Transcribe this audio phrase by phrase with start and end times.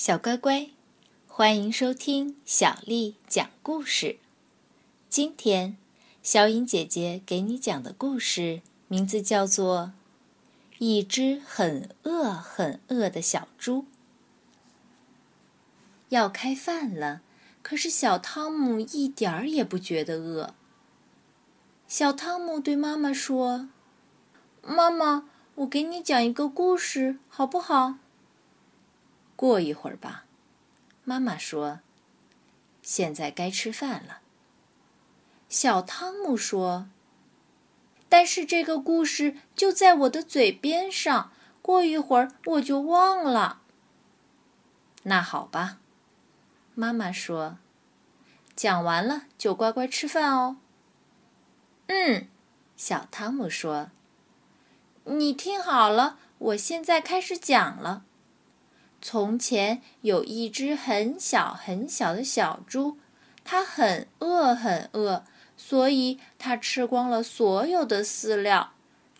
[0.00, 0.70] 小乖乖，
[1.26, 4.16] 欢迎收听小丽讲故事。
[5.10, 5.76] 今天，
[6.22, 9.92] 小颖姐姐给你讲的故事名字叫做
[10.78, 13.82] 《一只很饿很饿的小猪》。
[16.08, 17.20] 要开饭了，
[17.60, 20.54] 可是小汤姆一点儿也不觉得饿。
[21.86, 23.68] 小汤姆对妈妈说
[24.66, 27.96] ：“妈妈，我给你讲一个故事，好不好？”
[29.40, 30.26] 过一会儿吧，
[31.02, 31.80] 妈妈说
[32.82, 34.20] ：“现在该吃饭了。”
[35.48, 36.90] 小汤姆说
[38.10, 43.62] ：“但是这个故事就在我的嘴边上，过一会儿我就忘了。”
[45.04, 45.78] 那好吧，
[46.74, 47.56] 妈妈说
[48.54, 50.58] ：“讲完了就乖乖吃饭哦。”
[51.88, 52.28] 嗯，
[52.76, 53.90] 小汤姆说
[55.04, 58.04] ：“你听好了，我现在开始讲了。”
[59.02, 62.98] 从前有一只很小很小的小猪，
[63.44, 65.24] 它很饿很饿，
[65.56, 68.72] 所以它吃光了所有的饲料。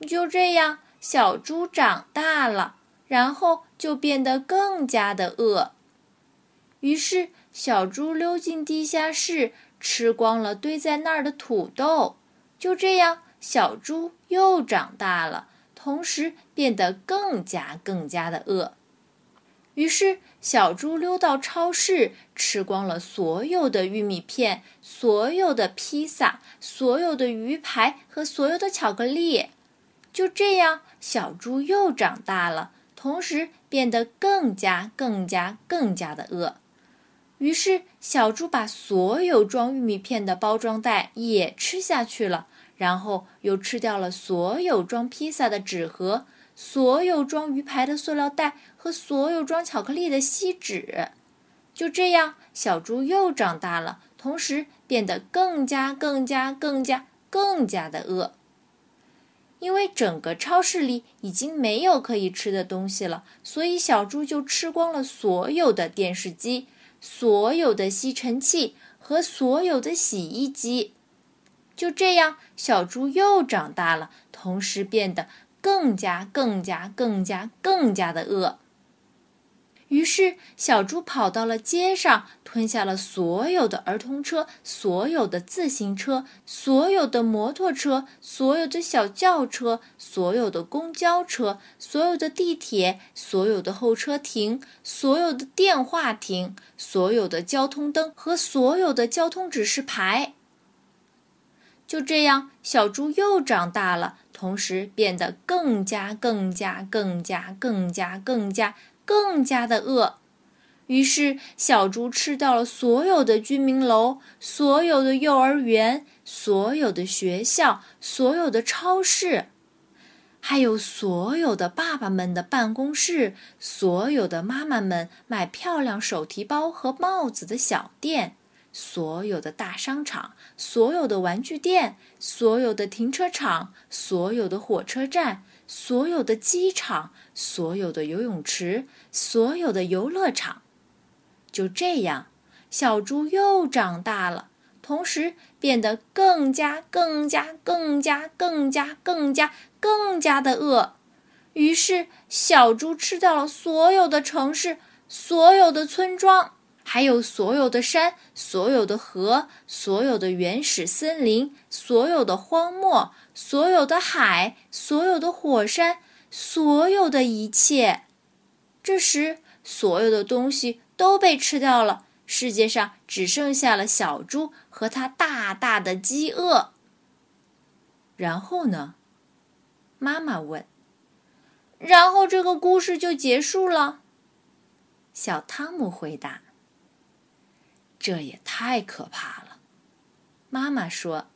[0.07, 5.73] 就这样，小猪长大了，然后就变得更加的饿。
[6.81, 12.17] 于是，小猪溜进地下室，吃光了堆在那儿的土豆。
[12.59, 18.75] 就这样，小猪又长大了，同时变得更加更加的饿。
[19.75, 29.47] 于是，小猪溜到超市，吃光了所有的玉米片、所有的披萨、所有的鱼排和所有的巧克力。
[30.13, 36.57] 就这样，小猪又长大了，同时变得更加、更加、更加的饿。
[37.39, 46.27] 于是，小猪把所有装玉米片的包装袋也吃下去了，然后又吃掉了所有装披萨的纸盒。
[46.63, 51.09] 所有装鱼排的塑料袋和所有装巧克力的锡纸，
[51.73, 58.35] 就这样，小猪又长大了，同时变得更加、更加、更加、更加的饿。
[59.59, 66.67] 因为整个超市里已经没有可以吃的东西了，所以小猪就吃光了所有的电视机、
[67.01, 70.93] 所有的吸尘器和所有的洗衣机。
[71.75, 75.27] 就这样，小猪又长大了，同时变得。
[75.61, 78.59] 更加、更加、更加、更加的饿。
[79.89, 100.35] 于是，小猪跑到了街上，吞下了所有的儿童车、所有的自行车、所有的摩托车、所有的小轿车、所有的公交车、所有的地铁、所有的候车亭、所有的电话亭、所有的交通灯和所有的交通指示牌。
[101.91, 104.19] 就这样，小猪又长大了。
[104.33, 110.15] 同时变得更加、更加、更加、更加、更加、更加的饿。
[110.87, 119.47] 于是，小猪吃掉了所有的居民楼、所有的幼儿园、所有的学校、所有的超市，
[120.41, 128.37] 还有所有的爸爸们的办公室、所有的妈妈们买漂亮手提包和帽子的小店。
[128.73, 140.63] 所有的大商场，所有的玩具店，所有的停车场，所有的火车站，所有的机场，所有的游泳池，所有的游乐场，
[141.51, 142.29] 就这样，
[142.71, 144.49] 小猪又长大了，
[144.81, 150.95] 同时变得更加、更加、更加、更加、更加、更加的饿。
[151.55, 156.53] 于是，小猪吃掉了所有的城市，所有的村庄。
[156.93, 165.99] 还有所有的山，所有的河，所有的原始森林，所有的荒漠，所有的海，所有的火山，
[166.33, 168.07] 所有的一切。
[168.83, 176.73] 这时，所有的东西都被吃掉了，世界上只剩下了小猪和它大大的饥饿。
[178.17, 178.97] 然后呢？
[180.01, 180.67] 妈妈问。
[181.79, 184.01] 然后这个故事就结束了。
[185.15, 186.43] 小汤姆回答。
[188.01, 189.59] 这也太可怕了，
[190.49, 191.27] 妈妈说：“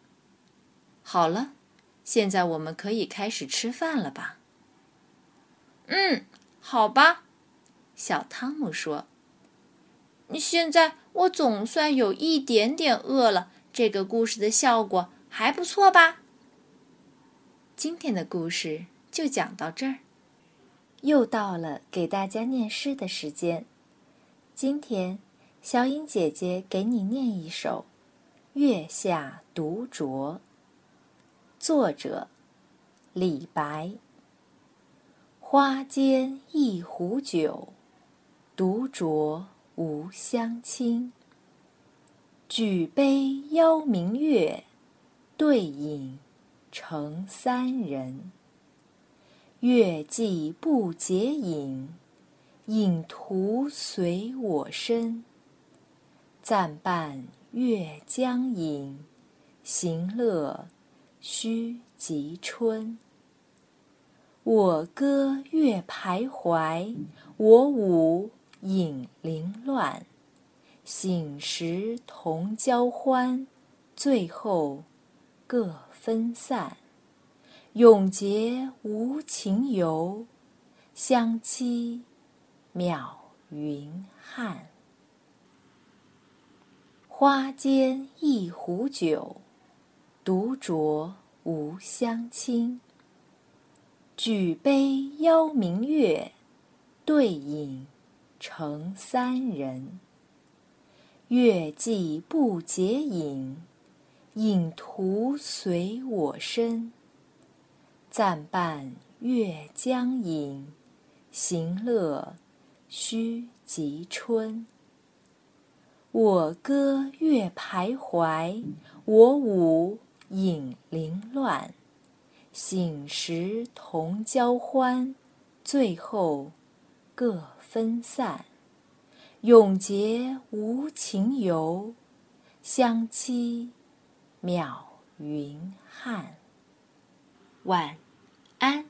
[1.04, 1.52] 好了，
[2.04, 4.38] 现在我们可以开始吃饭了吧
[5.86, 6.24] ？”“嗯，
[6.60, 7.24] 好吧。”
[7.94, 9.06] 小汤姆说。
[10.40, 16.22] “现在我总算有一点点饿了，这个故事的效果还不错吧？”
[17.76, 19.98] 今天的故事就讲到这儿，
[21.02, 23.66] 又到了给大家念诗的时间，
[24.54, 25.18] 今天。
[25.64, 27.86] 小颖姐姐给你念一首
[28.60, 30.34] 《月下独酌》，
[31.58, 32.28] 作者
[33.14, 33.92] 李白。
[35.40, 37.68] 花间一壶酒，
[38.54, 39.44] 独酌
[39.76, 41.10] 无相亲。
[42.46, 44.64] 举杯邀明月，
[45.38, 46.18] 对影
[46.70, 48.30] 成三人。
[49.60, 51.88] 月既不解饮，
[52.66, 55.24] 影徒随我身。
[56.44, 59.02] 暂伴月将影，
[59.62, 60.68] 行乐
[61.18, 62.98] 须及春。
[64.42, 66.94] 我歌月徘徊，
[67.38, 68.28] 我舞
[68.60, 70.04] 影零乱。
[70.84, 73.46] 醒时同交欢，
[73.96, 74.84] 醉后
[75.46, 76.76] 各分散。
[77.72, 80.26] 永结无情游，
[80.94, 82.02] 相期
[82.74, 83.14] 邈
[83.48, 84.73] 云汉。
[87.16, 89.36] 花间一壶酒，
[90.24, 91.12] 独酌
[91.44, 92.80] 无相亲。
[94.16, 96.32] 举杯邀明月，
[97.04, 97.86] 对影
[98.40, 100.00] 成三人。
[101.28, 103.62] 月既不解饮，
[104.34, 106.92] 影徒随我身。
[108.10, 110.66] 暂伴月将影，
[111.30, 112.34] 行乐
[112.88, 114.66] 须及春。
[116.14, 118.62] 我歌月徘徊，
[119.04, 121.74] 我舞影零乱。
[122.52, 125.16] 醒时同交欢，
[125.64, 126.52] 醉后
[127.16, 128.44] 各分散。
[129.40, 131.92] 永结无情游，
[132.62, 133.70] 相期
[134.40, 134.72] 邈
[135.18, 136.36] 云汉。
[137.64, 137.96] 晚
[138.60, 138.84] 安。